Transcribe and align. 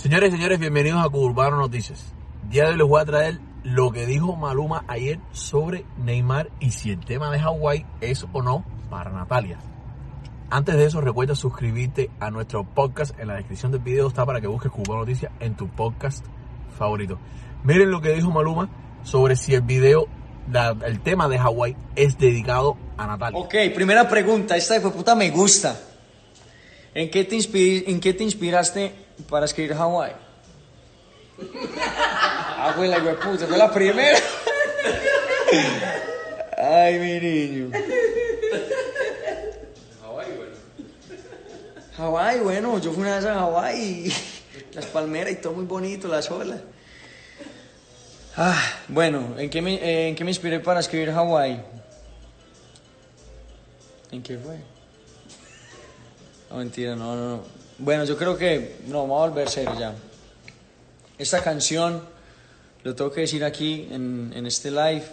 Señores 0.00 0.30
y 0.30 0.36
señores, 0.36 0.58
bienvenidos 0.58 1.04
a 1.04 1.08
Urbano 1.08 1.58
Noticias. 1.58 2.14
Día 2.48 2.64
de 2.64 2.70
hoy 2.70 2.78
les 2.78 2.86
voy 2.86 3.02
a 3.02 3.04
traer 3.04 3.38
lo 3.64 3.90
que 3.90 4.06
dijo 4.06 4.34
Maluma 4.34 4.82
ayer 4.88 5.18
sobre 5.32 5.84
Neymar 5.98 6.48
y 6.58 6.70
si 6.70 6.90
el 6.90 7.04
tema 7.04 7.30
de 7.30 7.38
Hawái 7.38 7.84
es 8.00 8.24
o 8.32 8.40
no 8.40 8.64
para 8.88 9.10
Natalia. 9.10 9.58
Antes 10.48 10.76
de 10.76 10.86
eso, 10.86 11.02
recuerda 11.02 11.34
suscribirte 11.34 12.08
a 12.18 12.30
nuestro 12.30 12.64
podcast. 12.64 13.14
En 13.20 13.28
la 13.28 13.34
descripción 13.34 13.72
del 13.72 13.82
video 13.82 14.08
está 14.08 14.24
para 14.24 14.40
que 14.40 14.46
busques 14.46 14.72
Urbano 14.74 15.00
Noticias 15.00 15.32
en 15.38 15.54
tu 15.54 15.68
podcast 15.68 16.24
favorito. 16.78 17.18
Miren 17.62 17.90
lo 17.90 18.00
que 18.00 18.14
dijo 18.14 18.30
Maluma 18.30 18.70
sobre 19.02 19.36
si 19.36 19.52
el 19.52 19.60
video, 19.60 20.06
el 20.86 21.00
tema 21.00 21.28
de 21.28 21.38
Hawái 21.38 21.76
es 21.94 22.16
dedicado 22.16 22.78
a 22.96 23.06
Natalia. 23.06 23.38
Ok, 23.38 23.54
primera 23.74 24.08
pregunta, 24.08 24.56
esta 24.56 24.78
de 24.78 24.80
puta 24.88 25.14
me 25.14 25.28
gusta. 25.28 25.78
¿En 26.94 27.10
qué 27.10 27.24
te, 27.24 27.36
inspi- 27.36 27.84
en 27.86 28.00
qué 28.00 28.14
te 28.14 28.24
inspiraste 28.24 29.09
para 29.28 29.46
escribir 29.46 29.74
Hawaii? 29.74 30.12
Ah, 31.82 32.72
fue 32.76 32.88
la 32.88 32.98
puta, 32.98 33.46
fue 33.46 33.56
la 33.56 33.72
primera. 33.72 34.18
Ay, 36.58 36.98
mi 36.98 37.20
niño. 37.20 37.70
Hawái, 41.96 42.40
bueno, 42.40 42.78
yo 42.78 42.92
fui 42.92 43.02
una 43.02 43.16
vez 43.16 43.26
a 43.26 43.34
Hawái, 43.34 44.10
las 44.72 44.86
palmeras 44.86 45.32
y 45.34 45.36
todo 45.36 45.52
muy 45.52 45.66
bonito, 45.66 46.08
las 46.08 46.30
olas. 46.30 46.60
Ah, 48.36 48.58
bueno, 48.88 49.34
¿en 49.36 49.50
qué 49.50 49.60
me, 49.60 49.74
eh, 49.74 50.08
¿en 50.08 50.14
qué 50.14 50.24
me 50.24 50.30
inspiré 50.30 50.60
para 50.60 50.80
escribir 50.80 51.12
Hawái? 51.12 51.62
¿En 54.12 54.22
qué 54.22 54.38
fue? 54.38 54.56
No, 56.50 56.56
mentira, 56.56 56.96
no, 56.96 57.14
no, 57.14 57.36
no. 57.36 57.42
Bueno, 57.82 58.04
yo 58.04 58.14
creo 58.14 58.36
que, 58.36 58.76
no, 58.88 59.00
vamos 59.00 59.22
a 59.22 59.30
volver 59.30 59.48
serio 59.48 59.74
ya. 59.78 59.94
Esta 61.16 61.42
canción, 61.42 62.02
lo 62.84 62.94
tengo 62.94 63.10
que 63.10 63.22
decir 63.22 63.42
aquí 63.42 63.88
en, 63.90 64.34
en 64.36 64.44
este 64.44 64.70
live, 64.70 65.04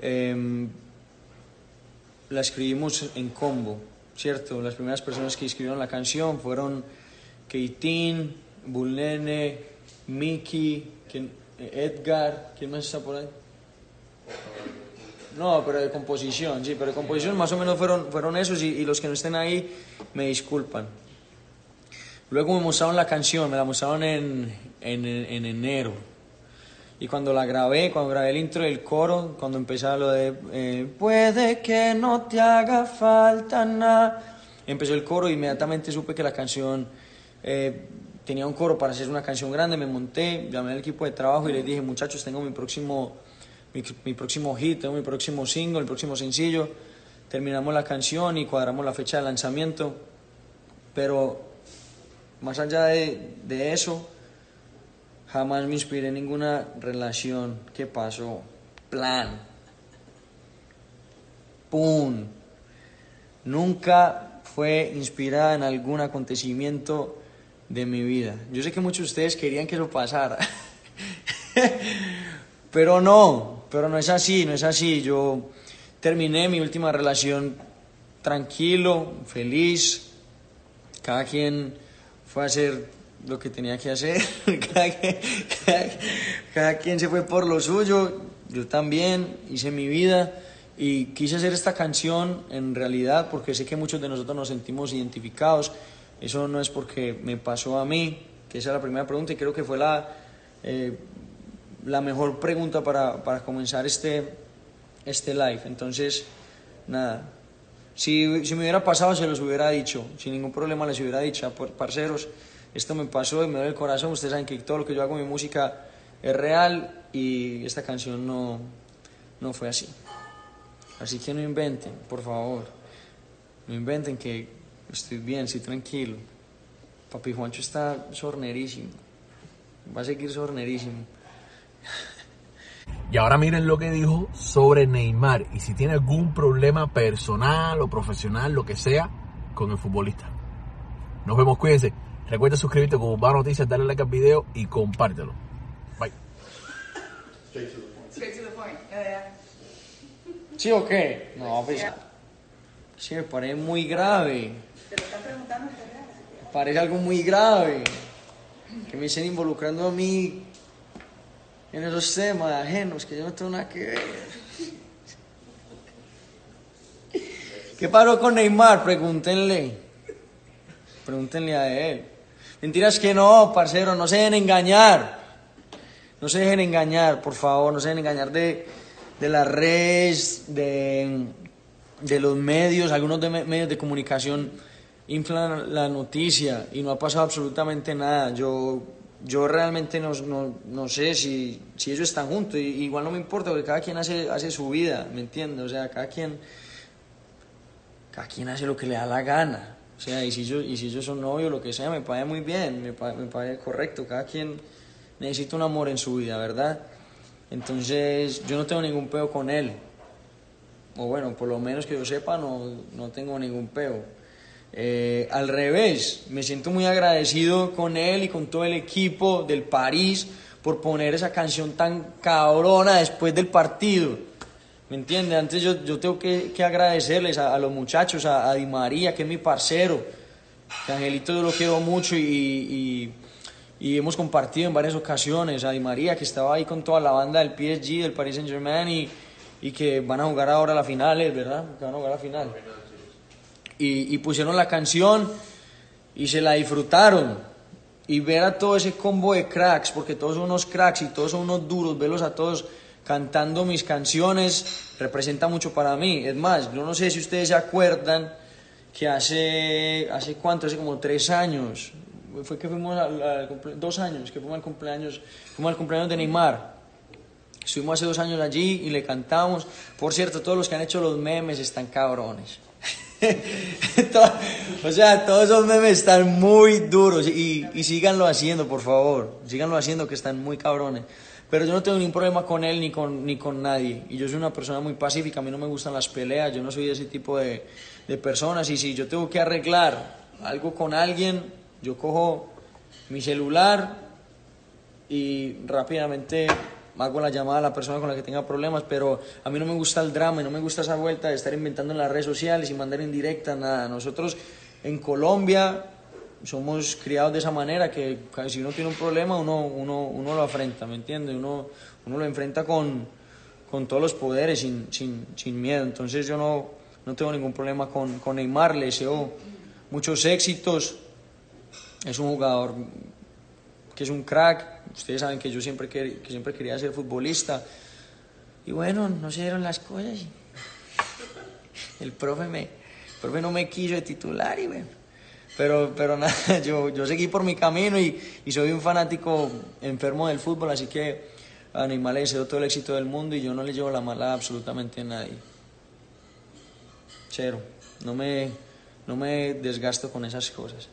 em, 0.00 0.68
la 2.30 2.40
escribimos 2.40 3.10
en 3.16 3.30
combo, 3.30 3.80
¿cierto? 4.16 4.62
Las 4.62 4.76
primeras 4.76 5.02
personas 5.02 5.36
que 5.36 5.46
escribieron 5.46 5.80
la 5.80 5.88
canción 5.88 6.38
fueron 6.38 6.84
Keitin, 7.48 8.32
Bulnene, 8.64 9.58
Miki, 10.06 10.88
¿quién? 11.10 11.32
Edgar, 11.58 12.54
¿quién 12.56 12.70
más 12.70 12.84
está 12.84 13.00
por 13.00 13.16
ahí? 13.16 13.28
No, 15.36 15.64
pero 15.66 15.80
de 15.80 15.90
composición, 15.90 16.64
sí, 16.64 16.76
pero 16.78 16.92
de 16.92 16.94
composición 16.94 17.36
más 17.36 17.50
o 17.50 17.58
menos 17.58 17.76
fueron, 17.76 18.06
fueron 18.12 18.36
esos 18.36 18.62
y, 18.62 18.68
y 18.68 18.84
los 18.84 19.00
que 19.00 19.08
no 19.08 19.14
estén 19.14 19.34
ahí 19.34 19.68
me 20.14 20.28
disculpan. 20.28 21.01
Luego 22.32 22.54
me 22.54 22.64
mostraron 22.64 22.96
la 22.96 23.04
canción, 23.04 23.50
me 23.50 23.58
la 23.58 23.64
mostraron 23.64 24.02
en, 24.02 24.50
en, 24.80 25.04
en 25.04 25.44
enero. 25.44 25.92
Y 26.98 27.06
cuando 27.06 27.30
la 27.34 27.44
grabé, 27.44 27.90
cuando 27.90 28.08
grabé 28.08 28.30
el 28.30 28.38
intro 28.38 28.62
del 28.62 28.82
coro, 28.82 29.36
cuando 29.38 29.58
empezaba 29.58 29.98
lo 29.98 30.10
de 30.10 30.32
eh, 30.50 30.90
Puede 30.98 31.60
que 31.60 31.92
no 31.92 32.22
te 32.22 32.40
haga 32.40 32.86
falta 32.86 33.66
nada, 33.66 34.40
empezó 34.66 34.94
el 34.94 35.04
coro 35.04 35.28
y 35.28 35.34
inmediatamente 35.34 35.92
supe 35.92 36.14
que 36.14 36.22
la 36.22 36.32
canción 36.32 36.88
eh, 37.42 37.82
tenía 38.24 38.46
un 38.46 38.54
coro 38.54 38.78
para 38.78 38.92
hacer 38.92 39.10
una 39.10 39.22
canción 39.22 39.52
grande, 39.52 39.76
me 39.76 39.84
monté, 39.84 40.48
llamé 40.50 40.72
al 40.72 40.78
equipo 40.78 41.04
de 41.04 41.10
trabajo 41.10 41.50
y 41.50 41.52
les 41.52 41.66
dije, 41.66 41.82
muchachos, 41.82 42.24
tengo 42.24 42.40
mi 42.40 42.52
próximo, 42.52 43.12
mi, 43.74 43.82
mi 44.06 44.14
próximo 44.14 44.56
hit, 44.56 44.80
tengo 44.80 44.94
mi 44.94 45.02
próximo 45.02 45.44
single, 45.44 45.80
el 45.80 45.86
próximo 45.86 46.16
sencillo. 46.16 46.66
Terminamos 47.28 47.74
la 47.74 47.84
canción 47.84 48.38
y 48.38 48.46
cuadramos 48.46 48.86
la 48.86 48.94
fecha 48.94 49.18
de 49.18 49.24
lanzamiento, 49.24 49.94
pero 50.94 51.51
más 52.42 52.58
allá 52.58 52.84
de, 52.86 53.36
de 53.44 53.72
eso, 53.72 54.08
jamás 55.28 55.64
me 55.64 55.74
inspiré 55.74 56.08
en 56.08 56.14
ninguna 56.14 56.68
relación. 56.80 57.60
¿Qué 57.74 57.86
pasó? 57.86 58.42
Plan. 58.90 59.40
¡Pum! 61.70 62.26
Nunca 63.44 64.42
fue 64.54 64.92
inspirada 64.94 65.54
en 65.54 65.62
algún 65.62 66.00
acontecimiento 66.00 67.22
de 67.68 67.86
mi 67.86 68.02
vida. 68.02 68.34
Yo 68.52 68.62
sé 68.62 68.70
que 68.70 68.80
muchos 68.80 68.98
de 68.98 69.04
ustedes 69.04 69.36
querían 69.36 69.66
que 69.66 69.76
eso 69.76 69.88
pasara. 69.88 70.36
pero 72.70 73.00
no, 73.00 73.64
pero 73.70 73.88
no 73.88 73.96
es 73.96 74.08
así, 74.08 74.44
no 74.44 74.52
es 74.52 74.62
así. 74.62 75.00
Yo 75.00 75.50
terminé 76.00 76.48
mi 76.48 76.60
última 76.60 76.92
relación 76.92 77.56
tranquilo, 78.20 79.14
feliz. 79.26 80.10
Cada 81.02 81.24
quien 81.24 81.74
fue 82.32 82.42
a 82.42 82.46
hacer 82.46 82.88
lo 83.26 83.38
que 83.38 83.50
tenía 83.50 83.78
que 83.78 83.90
hacer. 83.90 84.20
cada, 84.72 84.90
quien, 84.90 85.18
cada- 85.66 85.90
cada 86.54 86.78
quien 86.78 86.98
se 87.00 87.08
fue 87.08 87.22
por 87.22 87.46
lo 87.46 87.60
suyo. 87.60 88.20
Yo 88.48 88.66
también 88.66 89.36
hice 89.50 89.70
mi 89.70 89.88
vida. 89.88 90.32
Y 90.78 91.06
quise 91.06 91.36
hacer 91.36 91.52
esta 91.52 91.74
canción 91.74 92.42
en 92.50 92.74
realidad 92.74 93.28
porque 93.30 93.54
sé 93.54 93.64
que 93.66 93.76
muchos 93.76 94.00
de 94.00 94.08
nosotros 94.08 94.34
nos 94.34 94.48
sentimos 94.48 94.92
identificados. 94.92 95.70
Eso 96.20 96.48
no 96.48 96.60
es 96.60 96.70
porque 96.70 97.12
me 97.22 97.36
pasó 97.36 97.78
a 97.78 97.84
mí, 97.84 98.18
que 98.48 98.58
esa 98.58 98.70
es 98.70 98.74
la 98.76 98.80
primera 98.80 99.06
pregunta 99.06 99.32
y 99.32 99.36
creo 99.36 99.52
que 99.52 99.64
fue 99.64 99.76
la, 99.76 100.08
eh, 100.62 100.96
la 101.84 102.00
mejor 102.00 102.40
pregunta 102.40 102.82
para, 102.82 103.22
para 103.22 103.44
comenzar 103.44 103.84
este, 103.86 104.30
este 105.04 105.34
live. 105.34 105.60
Entonces, 105.66 106.24
nada, 106.88 107.28
si, 107.94 108.44
si 108.46 108.54
me 108.54 108.60
hubiera 108.62 108.82
pasado 108.84 109.14
se 109.14 109.26
los 109.26 109.40
hubiera 109.40 109.70
dicho, 109.70 110.04
sin 110.18 110.32
ningún 110.32 110.52
problema 110.52 110.86
les 110.86 110.98
hubiera 111.00 111.20
dicho, 111.20 111.50
"Par- 111.54 111.68
parceros, 111.70 112.28
esto 112.74 112.94
me 112.94 113.04
pasó 113.06 113.42
y 113.44 113.46
me 113.46 113.54
duele 113.54 113.68
el 113.68 113.74
corazón, 113.74 114.12
ustedes 114.12 114.30
saben 114.32 114.46
que 114.46 114.58
todo 114.58 114.78
lo 114.78 114.86
que 114.86 114.94
yo 114.94 115.02
hago 115.02 115.16
en 115.18 115.24
mi 115.24 115.28
música 115.28 115.86
es 116.22 116.34
real 116.34 117.04
y 117.12 117.64
esta 117.66 117.82
canción 117.82 118.26
no, 118.26 118.60
no 119.40 119.52
fue 119.52 119.68
así. 119.68 119.88
Así 121.00 121.18
que 121.18 121.34
no 121.34 121.40
inventen, 121.42 121.92
por 122.08 122.22
favor, 122.22 122.64
no 123.68 123.74
inventen 123.74 124.16
que 124.16 124.48
estoy 124.90 125.18
bien, 125.18 125.44
estoy 125.44 125.60
tranquilo. 125.60 126.16
Papi 127.10 127.32
Juancho 127.32 127.60
está 127.60 128.06
sornerísimo, 128.12 128.88
va 129.94 130.00
a 130.00 130.04
seguir 130.04 130.30
sornerísimo. 130.32 131.04
Y 133.12 133.18
ahora 133.18 133.36
miren 133.36 133.66
lo 133.66 133.76
que 133.76 133.90
dijo 133.90 134.30
sobre 134.32 134.86
Neymar 134.86 135.44
y 135.52 135.60
si 135.60 135.74
tiene 135.74 135.92
algún 135.92 136.32
problema 136.32 136.90
personal 136.94 137.82
o 137.82 137.88
profesional, 137.88 138.54
lo 138.54 138.64
que 138.64 138.74
sea, 138.74 139.10
con 139.52 139.70
el 139.70 139.76
futbolista. 139.76 140.30
Nos 141.26 141.36
vemos, 141.36 141.58
cuídense. 141.58 141.92
Recuerda 142.30 142.56
suscribirte 142.56 142.96
con 142.96 143.10
Urbano 143.10 143.38
Noticias, 143.38 143.68
darle 143.68 143.84
like 143.84 144.00
al 144.00 144.08
video 144.08 144.46
y 144.54 144.64
compártelo. 144.64 145.34
Bye. 146.00 146.10
Straight 148.10 148.34
to 148.34 148.44
the 148.44 148.56
point. 148.56 148.78
Yeah, 148.88 149.02
yeah. 149.02 149.34
¿Sí 150.56 150.70
o 150.72 150.82
qué? 150.86 151.34
No, 151.36 151.62
pues. 151.66 151.84
Sí, 152.96 153.14
me 153.14 153.24
parece 153.24 153.56
muy 153.56 153.84
grave. 153.84 154.54
Te 154.88 154.96
lo 154.96 155.04
están 155.04 155.22
preguntando 155.22 155.70
en 155.70 155.76
realidad. 155.76 156.06
Me 156.44 156.50
parece 156.50 156.78
algo 156.78 156.96
muy 156.96 157.22
grave. 157.22 157.84
Que 158.90 158.96
me 158.96 159.04
estén 159.04 159.26
involucrando 159.26 159.88
a 159.88 159.90
mí 159.90 160.46
en 161.72 161.82
esos 161.84 162.14
temas 162.14 162.52
ajenos 162.52 163.06
que 163.06 163.16
yo 163.18 163.24
no 163.24 163.32
tengo 163.32 163.50
nada 163.52 163.68
que 163.68 163.78
ver. 163.80 164.02
¿Qué 167.78 167.88
pasó 167.88 168.18
con 168.20 168.34
Neymar? 168.34 168.84
Pregúntenle. 168.84 169.76
Pregúntenle 171.04 171.56
a 171.56 171.88
él. 171.90 172.04
Mentiras 172.60 173.00
que 173.00 173.12
no, 173.12 173.52
parcero, 173.52 173.94
no 173.96 174.06
se 174.06 174.16
dejen 174.18 174.34
engañar. 174.34 175.20
No 176.20 176.28
se 176.28 176.38
dejen 176.38 176.60
engañar, 176.60 177.20
por 177.20 177.34
favor, 177.34 177.72
no 177.72 177.80
se 177.80 177.88
dejen 177.88 177.98
engañar 178.06 178.30
de, 178.30 178.66
de 179.18 179.28
las 179.28 179.48
redes, 179.48 180.44
de, 180.54 181.26
de 182.00 182.20
los 182.20 182.36
medios, 182.36 182.92
algunos 182.92 183.20
de 183.20 183.30
me- 183.30 183.44
medios 183.44 183.68
de 183.68 183.76
comunicación 183.76 184.52
inflan 185.08 185.74
la 185.74 185.88
noticia 185.88 186.68
y 186.72 186.82
no 186.82 186.92
ha 186.92 186.98
pasado 186.98 187.24
absolutamente 187.24 187.92
nada. 187.96 188.32
Yo, 188.32 188.80
yo 189.24 189.46
realmente 189.48 190.00
no, 190.00 190.12
no, 190.14 190.58
no 190.66 190.88
sé 190.88 191.14
si, 191.14 191.60
si 191.76 191.92
ellos 191.92 192.08
están 192.08 192.26
juntos, 192.28 192.56
y, 192.56 192.84
igual 192.84 193.04
no 193.04 193.10
me 193.10 193.18
importa 193.18 193.50
porque 193.50 193.64
cada 193.64 193.80
quien 193.80 193.96
hace, 193.96 194.28
hace 194.30 194.50
su 194.50 194.68
vida, 194.70 195.08
¿me 195.14 195.20
entiendes? 195.20 195.64
O 195.64 195.68
sea, 195.68 195.88
cada 195.88 196.08
quien, 196.08 196.38
cada 198.10 198.26
quien 198.28 198.48
hace 198.48 198.66
lo 198.66 198.76
que 198.76 198.86
le 198.86 198.94
da 198.94 199.06
la 199.06 199.22
gana. 199.22 199.76
O 199.96 200.00
sea, 200.00 200.24
y 200.24 200.32
si 200.32 200.42
ellos, 200.42 200.64
y 200.66 200.76
si 200.76 200.86
ellos 200.88 201.04
son 201.04 201.20
novios, 201.20 201.50
lo 201.50 201.60
que 201.60 201.72
sea, 201.72 201.88
me 201.90 202.00
parece 202.00 202.24
muy 202.26 202.40
bien, 202.40 202.82
me, 202.82 202.92
pa- 202.92 203.12
me 203.12 203.28
correcto. 203.58 204.06
Cada 204.06 204.24
quien 204.24 204.60
necesita 205.20 205.56
un 205.56 205.62
amor 205.62 205.88
en 205.88 205.98
su 205.98 206.16
vida, 206.16 206.36
¿verdad? 206.38 206.80
Entonces, 207.50 208.44
yo 208.46 208.56
no 208.56 208.66
tengo 208.66 208.82
ningún 208.82 209.08
peo 209.08 209.30
con 209.30 209.48
él. 209.48 209.72
O 210.96 211.06
bueno, 211.06 211.34
por 211.36 211.48
lo 211.48 211.58
menos 211.58 211.86
que 211.86 211.94
yo 211.94 212.04
sepa, 212.04 212.36
no, 212.36 212.82
no 212.94 213.10
tengo 213.10 213.38
ningún 213.38 213.68
peo. 213.68 214.04
Eh, 214.74 215.28
al 215.30 215.48
revés, 215.48 216.24
me 216.30 216.42
siento 216.42 216.70
muy 216.70 216.86
agradecido 216.86 217.72
con 217.72 217.96
él 217.96 218.22
y 218.22 218.28
con 218.28 218.46
todo 218.46 218.64
el 218.64 218.72
equipo 218.72 219.42
del 219.42 219.62
París 219.62 220.28
por 220.62 220.80
poner 220.80 221.14
esa 221.14 221.30
canción 221.30 221.72
tan 221.72 222.14
cabrona 222.20 222.98
después 222.98 223.34
del 223.34 223.48
partido. 223.48 224.16
¿Me 224.88 224.96
entiendes? 224.96 225.38
Antes 225.38 225.62
yo, 225.62 225.84
yo 225.84 225.98
tengo 225.98 226.18
que, 226.18 226.52
que 226.52 226.64
agradecerles 226.64 227.38
a, 227.38 227.58
los 227.58 227.72
muchachos, 227.72 228.24
a, 228.24 228.50
a 228.50 228.54
Di 228.54 228.66
María, 228.66 229.14
que 229.14 229.22
es 229.22 229.28
mi 229.28 229.38
parcero. 229.38 230.04
Que 230.86 230.92
Angelito 230.92 231.34
yo 231.34 231.42
lo 231.42 231.50
quiero 231.50 231.80
mucho 231.80 232.16
y, 232.16 232.20
y, 232.20 233.14
y 233.80 233.98
hemos 233.98 234.16
compartido 234.16 234.68
en 234.68 234.74
varias 234.74 234.94
ocasiones. 234.94 235.64
A 235.64 235.70
Di 235.70 235.80
María, 235.80 236.16
que 236.16 236.24
estaba 236.24 236.54
ahí 236.54 236.64
con 236.64 236.82
toda 236.82 237.00
la 237.00 237.10
banda 237.10 237.40
del 237.40 237.50
PSG, 237.50 238.02
del 238.02 238.12
Paris 238.12 238.36
Saint 238.36 238.48
Germain, 238.48 238.88
y, 238.88 239.08
y 239.60 239.72
que 239.72 240.00
van 240.00 240.20
a 240.20 240.24
jugar 240.24 240.48
ahora 240.48 240.74
la 240.74 240.84
final, 240.84 241.18
¿verdad? 241.32 241.64
Que 241.78 241.84
van 241.84 241.94
a 241.94 241.96
jugar 241.96 242.12
la 242.12 242.18
final. 242.18 242.48
Y, 243.84 244.18
pusieron 244.18 244.56
la 244.56 244.68
canción 244.68 245.28
y 246.14 246.28
se 246.28 246.40
la 246.40 246.52
disfrutaron. 246.52 247.38
Y 248.06 248.20
ver 248.20 248.44
a 248.44 248.58
todo 248.58 248.76
ese 248.76 248.92
combo 248.92 249.34
de 249.34 249.48
cracks, 249.48 249.90
porque 249.90 250.14
todos 250.14 250.34
son 250.34 250.44
unos 250.44 250.66
cracks 250.66 251.02
y 251.02 251.06
todos 251.06 251.32
son 251.32 251.40
unos 251.40 251.68
duros, 251.68 251.98
verlos 251.98 252.22
a 252.22 252.34
todos 252.34 252.64
cantando 253.04 253.64
mis 253.64 253.82
canciones 253.82 254.94
representa 254.98 255.48
mucho 255.48 255.72
para 255.72 255.96
mí. 255.96 256.24
Es 256.26 256.36
más, 256.36 256.72
yo 256.72 256.84
no 256.84 256.94
sé 256.94 257.10
si 257.10 257.18
ustedes 257.18 257.48
se 257.48 257.54
acuerdan 257.54 258.32
que 258.96 259.08
hace, 259.08 260.08
hace 260.10 260.34
cuánto, 260.34 260.66
hace 260.66 260.76
como 260.76 260.98
tres 260.98 261.30
años, 261.30 261.92
fue 262.44 262.58
que 262.58 262.68
fuimos 262.68 262.96
al, 262.98 263.22
al 263.22 263.80
dos 263.80 263.98
años, 263.98 264.30
que 264.30 264.40
fuimos 264.40 264.56
al 264.56 264.62
cumpleaños, 264.62 265.20
fuimos 265.54 265.70
al 265.70 265.76
cumpleaños 265.76 266.08
de 266.08 266.16
Neymar. 266.16 266.72
Estuvimos 267.64 267.98
hace 267.98 268.06
dos 268.06 268.18
años 268.18 268.40
allí 268.40 268.82
y 268.84 268.90
le 268.90 269.04
cantamos. 269.04 269.66
Por 269.98 270.12
cierto, 270.12 270.40
todos 270.40 270.58
los 270.58 270.68
que 270.68 270.74
han 270.74 270.80
hecho 270.82 271.00
los 271.00 271.16
memes 271.16 271.58
están 271.58 271.86
cabrones. 271.86 272.58
O 274.84 274.90
sea, 274.90 275.24
todos 275.24 275.44
esos 275.44 275.64
memes 275.64 275.98
están 275.98 276.40
muy 276.40 276.80
duros 276.80 277.28
y, 277.28 277.64
y 277.72 277.84
síganlo 277.84 278.26
haciendo, 278.26 278.66
por 278.66 278.80
favor. 278.80 279.38
Síganlo 279.46 279.76
haciendo 279.76 280.08
que 280.08 280.14
están 280.14 280.42
muy 280.42 280.56
cabrones. 280.56 281.04
Pero 281.48 281.64
yo 281.66 281.72
no 281.72 281.82
tengo 281.82 281.98
ningún 281.98 282.12
problema 282.12 282.44
con 282.44 282.64
él 282.64 282.80
ni 282.80 282.90
con, 282.90 283.24
ni 283.24 283.36
con 283.36 283.62
nadie. 283.62 284.02
Y 284.08 284.16
yo 284.16 284.26
soy 284.26 284.38
una 284.38 284.52
persona 284.52 284.80
muy 284.80 284.94
pacífica, 284.94 285.40
a 285.40 285.42
mí 285.42 285.50
no 285.50 285.58
me 285.58 285.66
gustan 285.66 285.92
las 285.92 286.08
peleas, 286.08 286.52
yo 286.52 286.62
no 286.62 286.72
soy 286.72 286.90
ese 286.90 287.04
tipo 287.04 287.38
de, 287.38 287.64
de 288.08 288.16
personas. 288.16 288.68
Y 288.70 288.76
si 288.76 288.94
yo 288.94 289.06
tengo 289.06 289.30
que 289.30 289.38
arreglar 289.38 290.16
algo 290.42 290.74
con 290.74 290.94
alguien, 290.94 291.44
yo 291.80 291.96
cojo 291.96 292.50
mi 293.10 293.20
celular 293.20 293.96
y 295.08 295.58
rápidamente 295.66 296.46
hago 296.98 297.20
la 297.20 297.30
llamada 297.30 297.58
a 297.58 297.62
la 297.62 297.72
persona 297.72 297.98
con 297.98 298.08
la 298.08 298.14
que 298.14 298.22
tenga 298.22 298.46
problemas, 298.46 298.84
pero 298.88 299.20
a 299.44 299.50
mí 299.50 299.58
no 299.58 299.66
me 299.66 299.74
gusta 299.74 300.00
el 300.00 300.12
drama 300.12 300.40
y 300.40 300.44
no 300.44 300.50
me 300.50 300.60
gusta 300.60 300.82
esa 300.82 300.96
vuelta 300.96 301.28
de 301.28 301.34
estar 301.34 301.52
inventando 301.54 301.92
en 301.92 301.98
las 301.98 302.10
redes 302.10 302.26
sociales 302.26 302.70
y 302.70 302.74
mandar 302.74 303.00
en 303.00 303.12
directa, 303.12 303.56
nada. 303.56 303.88
Nosotros 303.88 304.36
en 304.84 304.98
Colombia 304.98 305.84
somos 306.44 306.96
criados 306.96 307.32
de 307.32 307.38
esa 307.38 307.50
manera, 307.50 307.90
que 307.90 308.18
si 308.48 308.60
uno 308.60 308.70
tiene 308.70 308.90
un 308.90 308.96
problema, 308.96 309.38
uno, 309.38 309.66
uno, 309.66 310.06
uno 310.06 310.34
lo 310.34 310.42
afrenta, 310.42 310.86
¿me 310.86 310.96
entiendes? 310.96 311.36
Uno, 311.36 311.68
uno 312.06 312.18
lo 312.18 312.24
enfrenta 312.24 312.64
con, 312.64 313.06
con 313.70 313.86
todos 313.86 314.02
los 314.02 314.14
poderes, 314.14 314.60
sin, 314.60 314.88
sin, 314.90 315.26
sin 315.36 315.60
miedo. 315.60 315.84
Entonces 315.84 316.26
yo 316.26 316.36
no, 316.36 316.70
no 317.06 317.14
tengo 317.14 317.32
ningún 317.32 317.52
problema 317.52 317.88
con, 317.88 318.18
con 318.18 318.36
Neymar, 318.36 318.74
le 318.74 318.86
deseo 318.86 319.32
muchos 319.90 320.24
éxitos. 320.24 320.96
Es 322.04 322.18
un 322.18 322.28
jugador 322.28 322.74
que 323.94 324.04
es 324.04 324.10
un 324.10 324.24
crack. 324.24 324.81
Ustedes 324.94 325.20
saben 325.20 325.38
que 325.38 325.50
yo 325.50 325.60
siempre, 325.60 325.88
que 325.88 326.20
siempre 326.28 326.54
quería 326.54 326.78
ser 326.78 326.92
futbolista. 326.92 327.64
Y 328.66 328.72
bueno, 328.72 329.08
no 329.08 329.30
se 329.30 329.42
dieron 329.42 329.62
las 329.62 329.78
cosas. 329.78 330.20
El 332.00 332.12
profe, 332.12 332.46
me, 332.48 332.68
profe 333.20 333.40
no 333.40 333.50
me 333.50 333.68
quiso 333.68 333.94
de 333.94 334.02
titular 334.02 334.58
y 334.58 334.66
bueno. 334.66 334.86
Pero, 335.56 335.92
pero 335.94 336.16
nada, 336.16 336.34
yo, 336.64 336.88
yo 336.88 337.06
seguí 337.06 337.28
por 337.28 337.42
mi 337.42 337.54
camino 337.54 337.98
y, 337.98 338.20
y 338.44 338.52
soy 338.52 338.72
un 338.72 338.80
fanático 338.80 339.50
enfermo 339.82 340.28
del 340.28 340.38
fútbol, 340.38 340.70
así 340.70 340.86
que 340.86 341.32
a 341.74 341.86
Neymar 341.86 342.14
le 342.14 342.20
deseo 342.20 342.46
todo 342.46 342.58
el 342.58 342.64
éxito 342.64 342.94
del 342.94 343.04
mundo 343.04 343.36
y 343.36 343.42
yo 343.42 343.54
no 343.54 343.62
le 343.62 343.72
llevo 343.72 343.90
la 343.90 344.00
mala 344.00 344.30
a 344.30 344.34
absolutamente 344.34 345.00
a 345.00 345.04
nadie. 345.04 345.34
Cero. 347.28 347.60
No 348.04 348.14
me, 348.14 348.50
no 349.06 349.16
me 349.16 349.54
desgasto 349.54 350.10
con 350.10 350.24
esas 350.24 350.50
cosas. 350.50 350.88